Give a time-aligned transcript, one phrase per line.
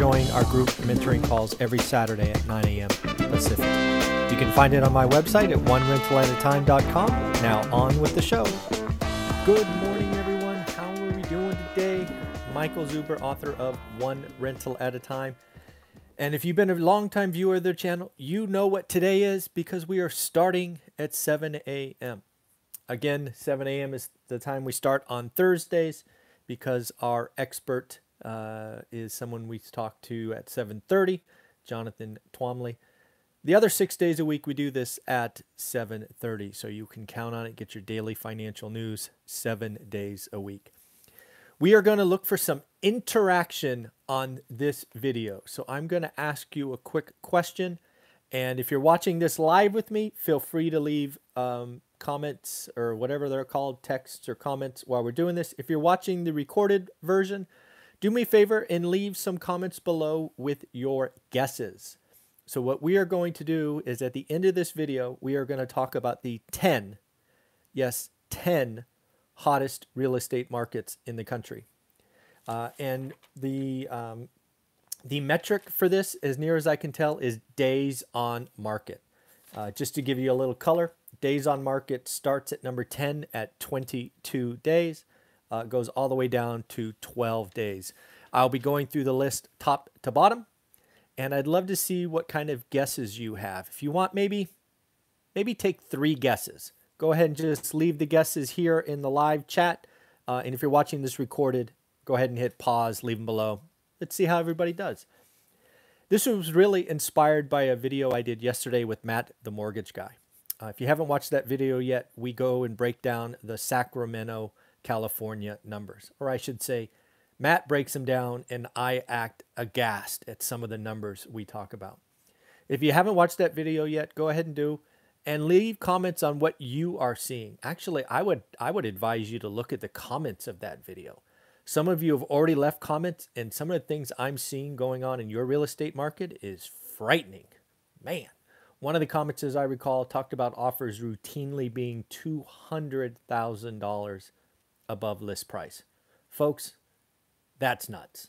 [0.00, 2.88] join our group mentoring calls every Saturday at 9 a.m.
[2.88, 3.66] Pacific.
[4.30, 7.08] You can find it on my website at onerentalatatime.com.
[7.42, 8.44] Now on with the show.
[9.44, 10.56] Good morning, everyone.
[10.56, 12.06] How are we doing today?
[12.54, 15.36] Michael Zuber, author of One Rental at a Time.
[16.16, 19.48] And if you've been a longtime viewer of the channel, you know what today is
[19.48, 22.22] because we are starting at 7 a.m.
[22.88, 23.92] Again, 7 a.m.
[23.92, 26.04] is the time we start on Thursdays
[26.46, 31.20] because our expert uh, is someone we talk to at 7:30,
[31.64, 32.76] Jonathan Twombly.
[33.42, 37.34] The other six days a week, we do this at 7:30, so you can count
[37.34, 37.56] on it.
[37.56, 40.72] Get your daily financial news seven days a week.
[41.58, 45.42] We are going to look for some interaction on this video.
[45.46, 47.78] So I'm going to ask you a quick question,
[48.32, 52.94] and if you're watching this live with me, feel free to leave um, comments or
[52.94, 55.54] whatever they're called, texts or comments while we're doing this.
[55.56, 57.46] If you're watching the recorded version,
[58.00, 61.98] do me a favor and leave some comments below with your guesses.
[62.46, 65.36] So what we are going to do is at the end of this video, we
[65.36, 66.98] are going to talk about the 10,
[67.72, 68.86] yes, 10
[69.34, 71.66] hottest real estate markets in the country.
[72.48, 74.28] Uh, and the, um,
[75.04, 79.02] the metric for this, as near as I can tell, is days on market.
[79.54, 83.26] Uh, just to give you a little color, days on market starts at number 10
[83.34, 85.04] at 22 days,
[85.50, 87.92] uh, goes all the way down to 12 days.
[88.32, 90.46] I'll be going through the list top to bottom
[91.20, 93.68] and I'd love to see what kind of guesses you have.
[93.68, 94.48] If you want, maybe,
[95.34, 96.72] maybe take three guesses.
[96.96, 99.86] Go ahead and just leave the guesses here in the live chat.
[100.26, 101.72] Uh, and if you're watching this recorded,
[102.06, 103.60] go ahead and hit pause, leave them below.
[104.00, 105.04] Let's see how everybody does.
[106.08, 110.16] This was really inspired by a video I did yesterday with Matt, the mortgage guy.
[110.58, 114.52] Uh, if you haven't watched that video yet, we go and break down the Sacramento,
[114.82, 116.90] California numbers, or I should say,
[117.38, 121.72] Matt breaks them down, and I act aghast at some of the numbers we talk
[121.72, 121.98] about.
[122.68, 124.80] If you haven't watched that video yet, go ahead and do
[125.26, 127.58] and leave comments on what you are seeing.
[127.62, 131.22] Actually, I would I would advise you to look at the comments of that video.
[131.64, 135.04] Some of you have already left comments and some of the things I'm seeing going
[135.04, 137.46] on in your real estate market is frightening.
[138.02, 138.28] Man,
[138.80, 144.30] one of the comments as I recall talked about offers routinely being $200,000
[144.90, 145.84] above list price.
[146.28, 146.76] Folks,
[147.58, 148.28] that's nuts.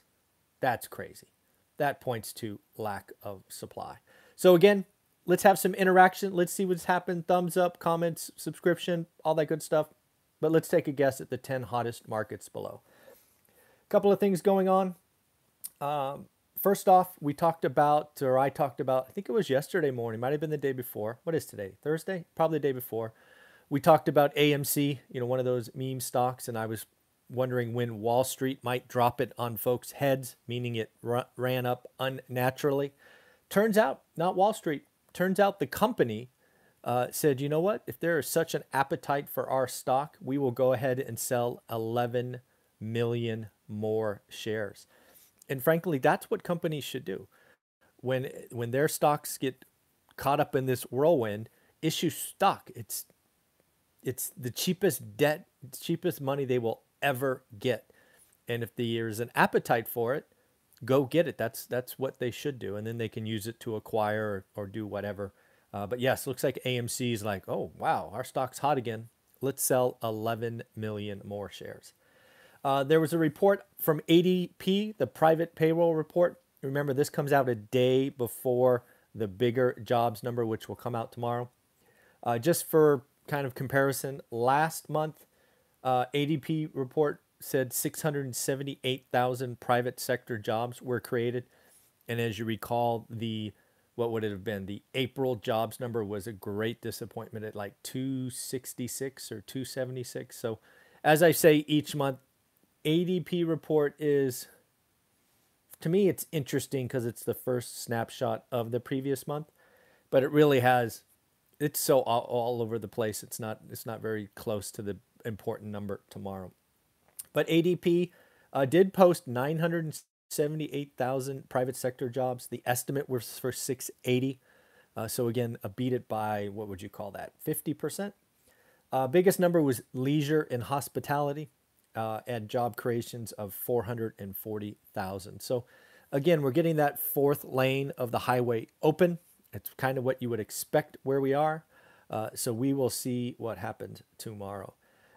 [0.59, 1.27] That's crazy.
[1.77, 3.97] That points to lack of supply.
[4.35, 4.85] So again,
[5.25, 6.33] let's have some interaction.
[6.33, 7.27] Let's see what's happened.
[7.27, 9.88] Thumbs up, comments, subscription, all that good stuff.
[10.39, 12.81] But let's take a guess at the 10 hottest markets below.
[13.85, 14.95] A couple of things going on.
[15.79, 16.25] Um,
[16.59, 20.19] first off, we talked about, or I talked about, I think it was yesterday morning,
[20.19, 21.19] might have been the day before.
[21.23, 21.73] What is today?
[21.83, 22.25] Thursday?
[22.35, 23.13] Probably the day before.
[23.71, 26.85] We talked about AMC, you know, one of those meme stocks, and I was
[27.29, 30.91] wondering when Wall Street might drop it on folks' heads, meaning it
[31.37, 32.91] ran up unnaturally.
[33.49, 34.83] Turns out, not Wall Street.
[35.13, 36.31] Turns out the company
[36.83, 37.83] uh, said, you know what?
[37.87, 41.63] If there is such an appetite for our stock, we will go ahead and sell
[41.69, 42.41] 11
[42.77, 44.85] million more shares.
[45.47, 47.29] And frankly, that's what companies should do.
[48.01, 49.63] When when their stocks get
[50.17, 51.47] caught up in this whirlwind,
[51.81, 52.69] issue stock.
[52.75, 53.05] It's
[54.03, 55.47] it's the cheapest debt,
[55.79, 57.91] cheapest money they will ever get.
[58.47, 60.28] And if there's an appetite for it,
[60.84, 61.38] go get it.
[61.38, 64.63] That's that's what they should do, and then they can use it to acquire or,
[64.63, 65.34] or do whatever.
[65.73, 69.09] Uh, but yes, looks like AMC is like, oh wow, our stock's hot again.
[69.40, 71.94] Let's sell 11 million more shares.
[72.63, 76.40] Uh, there was a report from ADP, the private payroll report.
[76.61, 78.84] Remember, this comes out a day before
[79.16, 81.49] the bigger jobs number, which will come out tomorrow.
[82.23, 85.26] Uh, just for kind of comparison, last month
[85.84, 91.46] uh, ADP report said 678,000 private sector jobs were created.
[92.08, 93.53] And as you recall, the
[93.96, 94.66] what would it have been?
[94.66, 100.38] The April jobs number was a great disappointment at like 266 or 276.
[100.38, 100.59] So,
[101.03, 102.20] as I say each month,
[102.85, 104.47] ADP report is
[105.82, 109.52] to me it's interesting because it's the first snapshot of the previous month,
[110.09, 111.03] but it really has
[111.61, 113.22] it's so all, all over the place.
[113.23, 116.52] It's not it's not very close to the important number tomorrow.
[117.34, 118.09] But ADP
[118.52, 122.47] uh, did post 978,000 private sector jobs.
[122.47, 124.40] The estimate was for 680.
[124.97, 127.34] Uh, so again, a beat it by what would you call that?
[127.46, 128.13] 50%.
[128.91, 131.49] Uh, biggest number was leisure and hospitality
[131.96, 135.41] uh, and job creations of 440,000.
[135.41, 135.63] So,
[136.11, 139.19] again, we're getting that fourth lane of the highway open.
[139.53, 141.63] It's kind of what you would expect where we are.
[142.09, 144.73] Uh, so, we will see what happens tomorrow.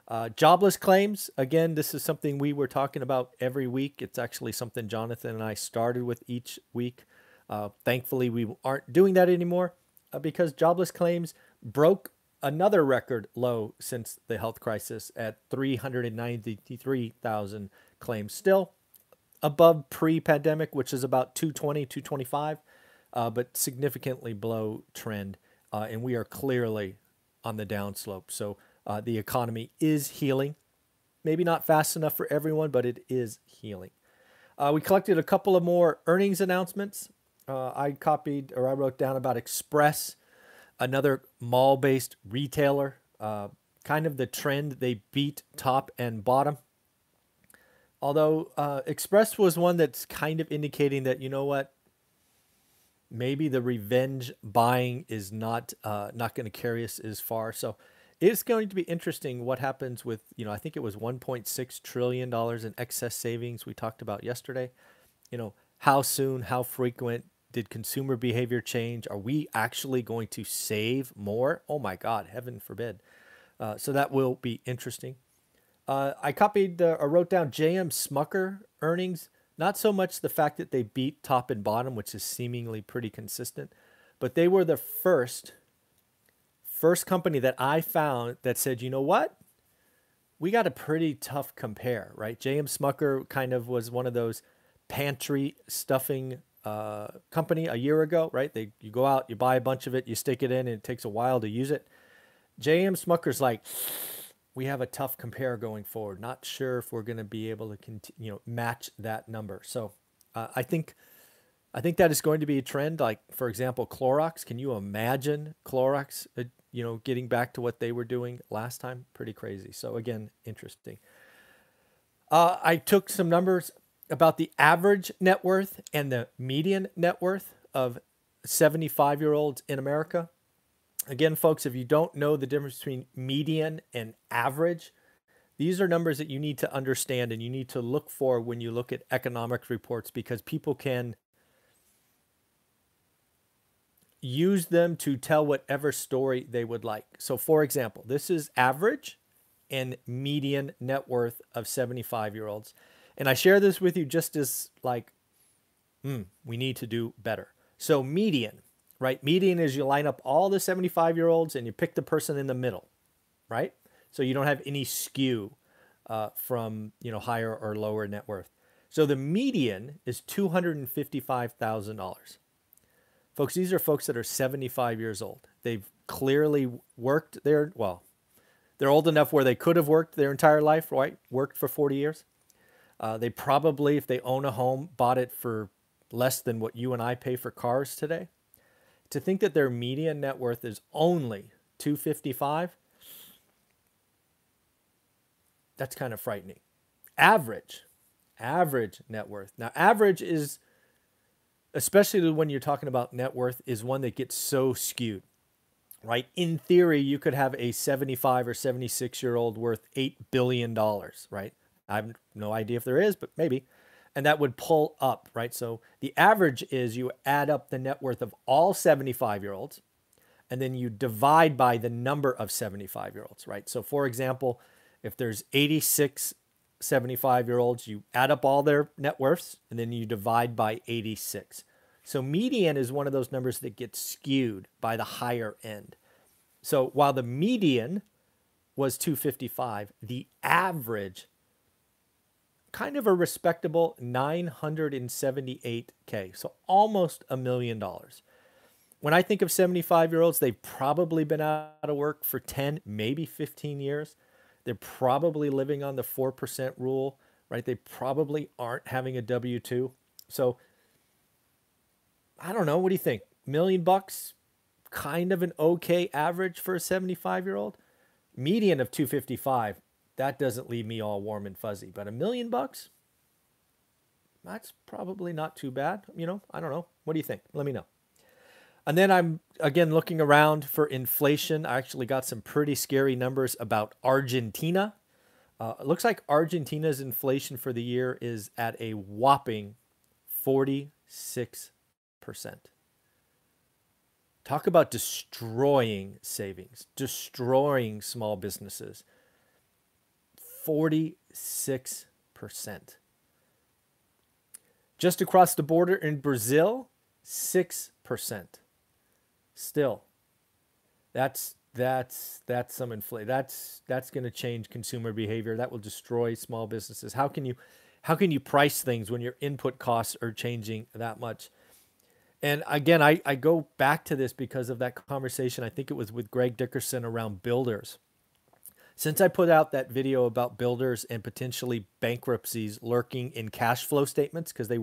[0.07, 4.03] Uh, jobless claims, again, this is something we were talking about every week.
[4.03, 7.05] It's actually something Jonathan and I started with each week.
[7.49, 9.73] Uh, thankfully, we aren't doing that anymore
[10.13, 11.33] uh, because jobless claims
[11.63, 12.11] broke
[12.43, 18.35] another record low since the health crisis at 393,000 claims.
[18.35, 18.73] Still
[19.43, 22.59] above pre pandemic, which is about 220, 225,
[23.15, 25.39] uh, but significantly below trend.
[25.73, 26.97] Uh, and we are clearly
[27.43, 28.25] on the downslope.
[28.31, 28.57] So
[28.87, 30.57] uh, the economy is healing.
[31.25, 33.91] Maybe not fast enough for everyone, but it is healing.
[34.59, 37.09] Uh, we collected a couple of more earnings announcements.
[37.49, 40.17] Uh, I copied or I wrote down about Express
[40.79, 42.97] another mall based retailer.
[43.19, 43.49] Uh,
[43.85, 46.59] kind of the trend, they beat top and bottom.
[48.01, 51.74] Although uh, Express was one that's kind of indicating that, you know what,
[53.15, 57.53] maybe the revenge buying is not uh, not going to carry us as far.
[57.53, 57.77] So
[58.21, 61.83] it's going to be interesting what happens with, you know, I think it was 1.6
[61.83, 64.71] trillion dollars in excess savings we talked about yesterday.
[65.31, 69.07] You know, how soon, how frequent did consumer behavior change?
[69.11, 71.63] Are we actually going to save more?
[71.69, 73.01] Oh my God, heaven forbid.
[73.61, 75.17] Uh, so that will be interesting.
[75.87, 79.29] Uh, I copied uh, or wrote down JM Smucker earnings.
[79.57, 83.11] Not so much the fact that they beat top and bottom, which is seemingly pretty
[83.11, 83.73] consistent,
[84.19, 85.53] but they were the first
[86.65, 89.37] first company that I found that said, you know what?
[90.39, 92.39] We got a pretty tough compare, right?
[92.39, 94.43] JM Smucker kind of was one of those
[94.89, 98.53] pantry stuffing uh, company a year ago, right?
[98.53, 100.71] They you go out, you buy a bunch of it, you stick it in, and
[100.71, 101.87] it takes a while to use it.
[102.61, 103.63] JM Smucker's like,
[104.55, 106.21] we have a tough compare going forward.
[106.21, 109.61] Not sure if we're going to be able to continue, you know, match that number.
[109.65, 109.93] So
[110.35, 110.95] uh, I think,
[111.73, 113.01] I think that is going to be a trend.
[113.01, 114.45] Like for example, Clorox.
[114.47, 118.81] Can you imagine Clorox, uh, you know, getting back to what they were doing last
[118.81, 119.07] time?
[119.13, 119.73] Pretty crazy.
[119.73, 120.99] So again, interesting.
[122.31, 123.71] Uh, I took some numbers
[124.11, 127.99] about the average net worth and the median net worth of
[128.45, 130.31] 75 year olds in America.
[131.07, 134.93] Again, folks, if you don't know the difference between median and average,
[135.59, 138.61] these are numbers that you need to understand and you need to look for when
[138.61, 141.15] you look at economic reports because people can
[144.21, 147.05] use them to tell whatever story they would like.
[147.19, 149.19] So, for example, this is average
[149.71, 152.75] and median net worth of 75 year olds.
[153.17, 155.13] And I share this with you just as like,
[156.03, 157.49] hmm, we need to do better.
[157.79, 158.63] So median,
[158.99, 159.23] right?
[159.23, 162.37] Median is you line up all the 75 year olds and you pick the person
[162.37, 162.89] in the middle,
[163.49, 163.73] right?
[164.11, 165.57] So you don't have any skew
[166.09, 168.51] uh, from you know higher or lower net worth.
[168.89, 172.39] So the median is two hundred and fifty-five thousand dollars.
[173.35, 175.41] Folks, these are folks that are 75 years old.
[175.65, 177.73] They've clearly worked there.
[177.75, 178.05] Well,
[178.79, 181.17] they're old enough where they could have worked their entire life, right?
[181.33, 182.25] Worked for 40 years.
[183.01, 185.69] Uh, they probably, if they own a home, bought it for
[186.13, 188.29] less than what you and I pay for cars today.
[189.15, 191.45] To think that their median net worth is only
[191.79, 192.77] 255,
[195.77, 196.59] that's kind of frightening.
[197.17, 197.83] Average,
[198.41, 199.53] average net worth.
[199.57, 200.59] Now, average is,
[201.75, 205.23] especially when you're talking about net worth, is one that gets so skewed,
[206.03, 206.27] right?
[206.35, 210.75] In theory, you could have a 75 or 76 year old worth $8 billion,
[211.31, 211.53] right?
[211.89, 213.65] I have no idea if there is, but maybe.
[214.17, 215.53] And that would pull up, right?
[215.53, 219.81] So the average is you add up the net worth of all 75 year olds
[220.51, 223.69] and then you divide by the number of 75 year olds, right?
[223.69, 224.61] So for example,
[225.03, 226.35] if there's 86
[226.81, 230.81] 75 year olds, you add up all their net worths and then you divide by
[230.87, 231.65] 86.
[232.03, 235.97] So median is one of those numbers that gets skewed by the higher end.
[236.63, 238.03] So while the median
[238.77, 241.27] was 255, the average
[242.75, 246.37] kind of a respectable 978K.
[246.37, 248.25] So almost a million dollars.
[248.99, 252.81] When I think of 75 year olds, they've probably been out of work for 10,
[252.85, 254.17] maybe 15 years.
[254.65, 257.65] They're probably living on the 4% rule, right?
[257.65, 259.93] They probably aren't having a W 2.
[260.29, 260.57] So
[262.41, 262.79] I don't know.
[262.79, 263.23] What do you think?
[263.47, 264.35] Million bucks,
[264.91, 267.77] kind of an okay average for a 75 year old.
[268.37, 269.81] Median of 255
[270.17, 271.91] that doesn't leave me all warm and fuzzy.
[271.93, 272.91] But a million bucks,
[274.45, 276.03] that's probably not too bad.
[276.17, 276.87] You know, I don't know.
[277.05, 277.43] What do you think?
[277.53, 277.87] Let me know.
[278.87, 281.65] And then I'm again looking around for inflation.
[281.65, 284.95] I actually got some pretty scary numbers about Argentina.
[285.59, 289.77] Uh, it looks like Argentina's inflation for the year is at a whopping
[290.47, 290.91] 46%.
[294.45, 299.05] Talk about destroying savings, destroying small businesses.
[300.67, 301.15] 46%.
[304.99, 306.89] Just across the border in Brazil,
[307.25, 308.47] 6%.
[309.55, 310.03] Still.
[311.13, 313.27] That's that's that's some inflation.
[313.27, 315.57] That's that's going to change consumer behavior.
[315.57, 317.15] That will destroy small businesses.
[317.15, 317.55] How can you
[318.03, 321.51] how can you price things when your input costs are changing that much?
[322.43, 325.65] And again, I, I go back to this because of that conversation.
[325.65, 327.99] I think it was with Greg Dickerson around builders.
[328.97, 334.05] Since I put out that video about builders and potentially bankruptcies lurking in cash flow
[334.05, 334.79] statements because they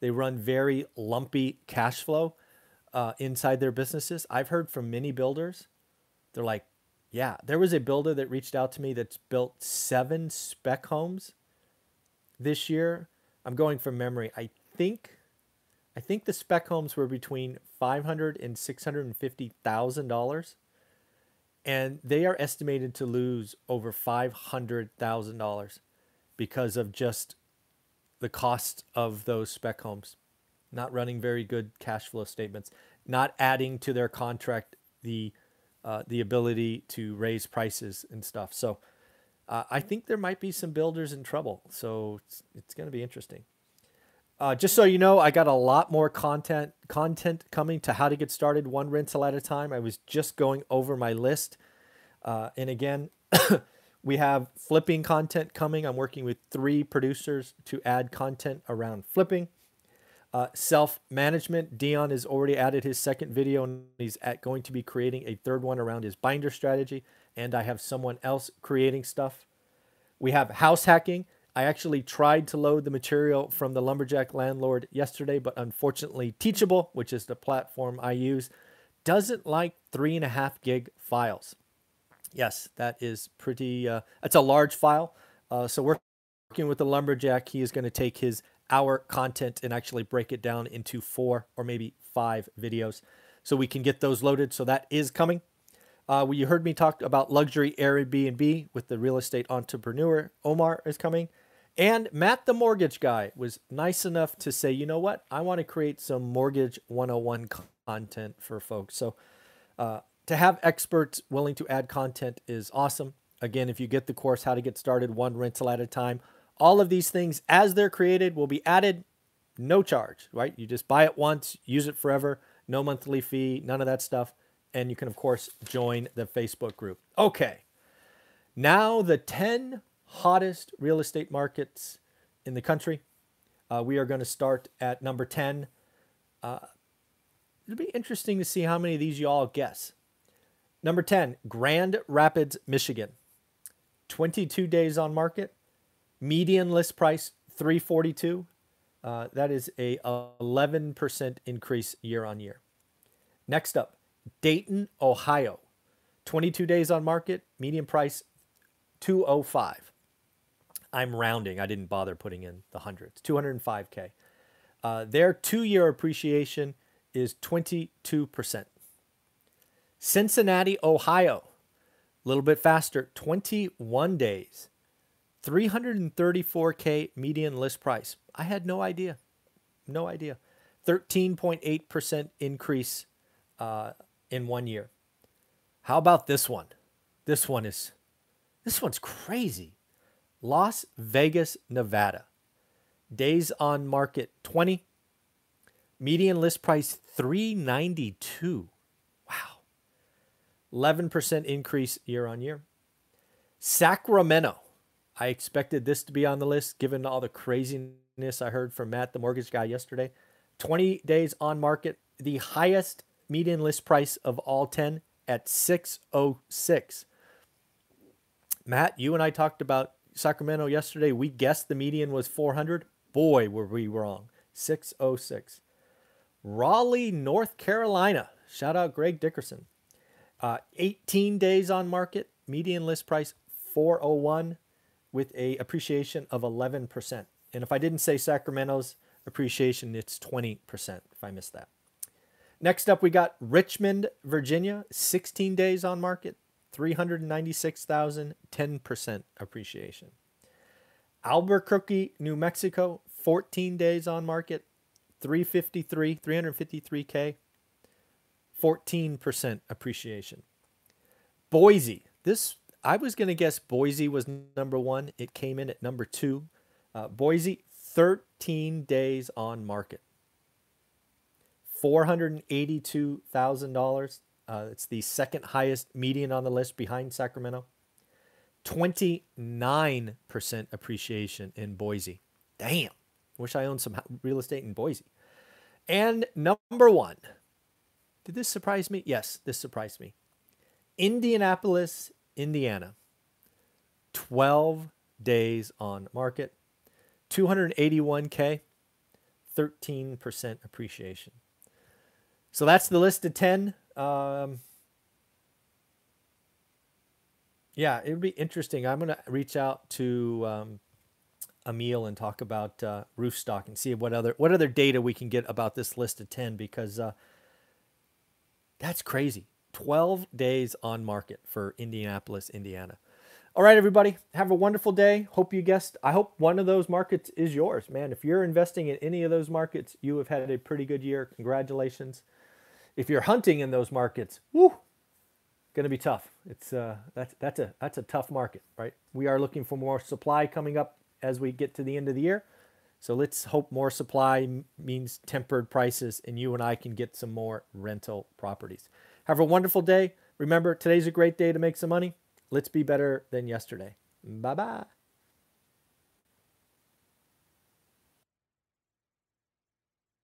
[0.00, 2.34] they run very lumpy cash flow
[2.92, 5.68] uh, inside their businesses, I've heard from many builders.
[6.32, 6.64] They're like,
[7.10, 11.32] yeah, there was a builder that reached out to me that's built seven spec homes
[12.38, 13.08] this year.
[13.44, 14.30] I'm going from memory.
[14.36, 15.16] I think
[15.96, 20.08] I think the spec homes were between five hundred and six hundred and fifty thousand
[20.08, 20.56] dollars,
[21.66, 25.80] and they are estimated to lose over five hundred thousand dollars
[26.38, 27.36] because of just
[28.20, 30.16] the cost of those spec homes,
[30.72, 32.70] not running very good cash flow statements,
[33.06, 35.32] not adding to their contract the
[35.84, 38.54] uh, the ability to raise prices and stuff.
[38.54, 38.78] So.
[39.48, 42.90] Uh, I think there might be some builders in trouble, so it's, it's going to
[42.90, 43.44] be interesting.
[44.38, 48.08] Uh, just so you know, I got a lot more content content coming to how
[48.08, 49.72] to get started one rental at a time.
[49.72, 51.56] I was just going over my list,
[52.22, 53.08] uh, and again,
[54.02, 55.86] we have flipping content coming.
[55.86, 59.48] I'm working with three producers to add content around flipping.
[60.34, 61.78] Uh, self management.
[61.78, 65.36] Dion has already added his second video, and he's at, going to be creating a
[65.36, 67.04] third one around his binder strategy.
[67.36, 69.46] And I have someone else creating stuff.
[70.18, 71.24] We have house hacking.
[71.56, 76.90] I actually tried to load the material from the Lumberjack Landlord yesterday, but unfortunately, Teachable,
[76.92, 78.50] which is the platform I use,
[79.04, 81.56] doesn't like three and a half gig files.
[82.34, 85.14] Yes, that is pretty, uh, that's a large file.
[85.50, 85.96] Uh, so we're
[86.50, 87.48] working with the Lumberjack.
[87.48, 91.46] He is going to take his hour content and actually break it down into four
[91.56, 93.00] or maybe five videos
[93.42, 94.52] so we can get those loaded.
[94.52, 95.40] So that is coming.
[96.06, 100.30] Uh, well, you heard me talk about luxury Airbnb with the real estate entrepreneur.
[100.44, 101.30] Omar is coming.
[101.78, 105.24] And Matt, the mortgage guy, was nice enough to say, you know what?
[105.30, 107.48] I want to create some mortgage 101
[107.86, 108.96] content for folks.
[108.96, 109.14] So,
[109.78, 113.14] uh, to have experts willing to add content is awesome.
[113.40, 116.20] Again, if you get the course, How to Get Started One Rental at a Time,
[116.58, 119.04] all of these things, as they're created, will be added
[119.58, 120.54] no charge, right?
[120.56, 124.32] You just buy it once, use it forever, no monthly fee, none of that stuff.
[124.74, 126.98] And you can, of course, join the Facebook group.
[127.16, 127.60] Okay.
[128.54, 131.98] Now, the 10 hottest real estate markets
[132.44, 133.02] in the country.
[133.70, 135.66] Uh, we are going to start at number 10.
[136.42, 136.58] Uh,
[137.66, 139.92] it'll be interesting to see how many of these you all guess.
[140.82, 143.10] Number 10, Grand Rapids, Michigan.
[144.08, 145.52] 22 days on market.
[146.20, 148.46] Median list price 342.
[149.02, 152.60] Uh, that is a 11% increase year on year.
[153.48, 153.96] Next up,
[154.40, 155.60] Dayton, Ohio.
[156.24, 158.24] 22 days on market, median price
[159.00, 159.92] 205.
[160.96, 161.60] I'm rounding.
[161.60, 163.20] I didn't bother putting in the hundreds.
[163.20, 164.12] 205K.
[164.82, 166.74] Uh, their two year appreciation
[167.12, 168.64] is 22%.
[169.98, 171.44] Cincinnati, Ohio,
[172.24, 174.70] a little bit faster, 21 days,
[175.44, 178.16] 334K median list price.
[178.34, 179.18] I had no idea.
[179.86, 180.38] No idea.
[180.86, 183.04] 13.8% increase
[183.58, 183.90] uh,
[184.30, 184.88] in one year.
[185.82, 186.66] How about this one?
[187.26, 187.92] This one is,
[188.64, 189.75] this one's crazy.
[190.46, 192.26] Las Vegas, Nevada.
[193.12, 194.84] Days on market 20.
[195.98, 198.68] Median list price 392.
[199.28, 199.34] Wow.
[200.72, 202.62] 11% increase year on year.
[203.58, 204.58] Sacramento.
[205.18, 208.90] I expected this to be on the list given all the craziness I heard from
[208.90, 210.12] Matt, the mortgage guy, yesterday.
[210.58, 217.04] 20 days on market, the highest median list price of all 10 at 606.
[218.64, 222.86] Matt, you and I talked about Sacramento yesterday, we guessed the median was 400.
[223.12, 224.30] Boy, were we wrong.
[224.54, 225.60] 606.
[226.42, 228.30] Raleigh, North Carolina.
[228.48, 229.66] Shout out Greg Dickerson.
[230.40, 233.34] Uh, 18 days on market, median list price
[233.74, 234.56] 401
[235.12, 237.26] with a appreciation of 11%.
[237.52, 238.96] And if I didn't say Sacramento's
[239.26, 241.68] appreciation, it's 20% if I missed that.
[242.60, 246.36] Next up, we got Richmond, Virginia, 16 days on market,
[246.76, 250.08] 396,000, 10% appreciation.
[251.24, 254.66] Albuquerque, New Mexico, 14 days on market,
[255.22, 257.36] 353, 353k,
[258.62, 260.42] 14% appreciation.
[261.48, 265.12] Boise, this I was going to guess Boise was number 1.
[265.16, 266.46] It came in at number 2.
[266.94, 270.02] Uh, Boise 13 days on market.
[271.82, 274.18] $482,000.
[274.48, 277.64] Uh, it's the second highest median on the list behind Sacramento.
[278.64, 280.12] 29%
[280.72, 282.20] appreciation in Boise.
[282.58, 282.90] Damn.
[283.38, 285.04] Wish I owned some real estate in Boise.
[285.88, 287.16] And number one,
[288.24, 289.02] did this surprise me?
[289.06, 290.14] Yes, this surprised me.
[290.98, 292.94] Indianapolis, Indiana.
[294.12, 294.90] 12
[295.22, 296.54] days on market.
[297.30, 298.60] 281K,
[299.56, 301.32] 13% appreciation.
[302.52, 303.74] So that's the list of 10.
[303.96, 304.60] Um,
[307.74, 308.86] yeah, it would be interesting.
[308.86, 310.80] I'm going to reach out to um,
[311.66, 315.28] Emil and talk about uh, Roofstock and see what other what other data we can
[315.28, 317.12] get about this list of 10 because uh,
[318.78, 319.46] that's crazy.
[319.72, 322.96] 12 days on market for Indianapolis, Indiana.
[323.54, 325.28] All right, everybody, have a wonderful day.
[325.32, 325.96] Hope you guessed.
[326.02, 328.12] I hope one of those markets is yours, man.
[328.12, 331.26] If you're investing in any of those markets, you have had a pretty good year.
[331.36, 332.22] Congratulations.
[332.96, 334.72] If you're hunting in those markets, whoo,
[335.74, 336.30] going to be tough.
[336.48, 338.94] It's uh, that's that's a that's a tough market, right?
[339.12, 342.14] We are looking for more supply coming up as we get to the end of
[342.14, 342.44] the year.
[342.98, 344.48] So let's hope more supply
[344.78, 348.88] means tempered prices, and you and I can get some more rental properties.
[349.24, 350.14] Have a wonderful day.
[350.38, 352.14] Remember, today's a great day to make some money.
[352.50, 353.94] Let's be better than yesterday.
[354.24, 354.95] Bye bye.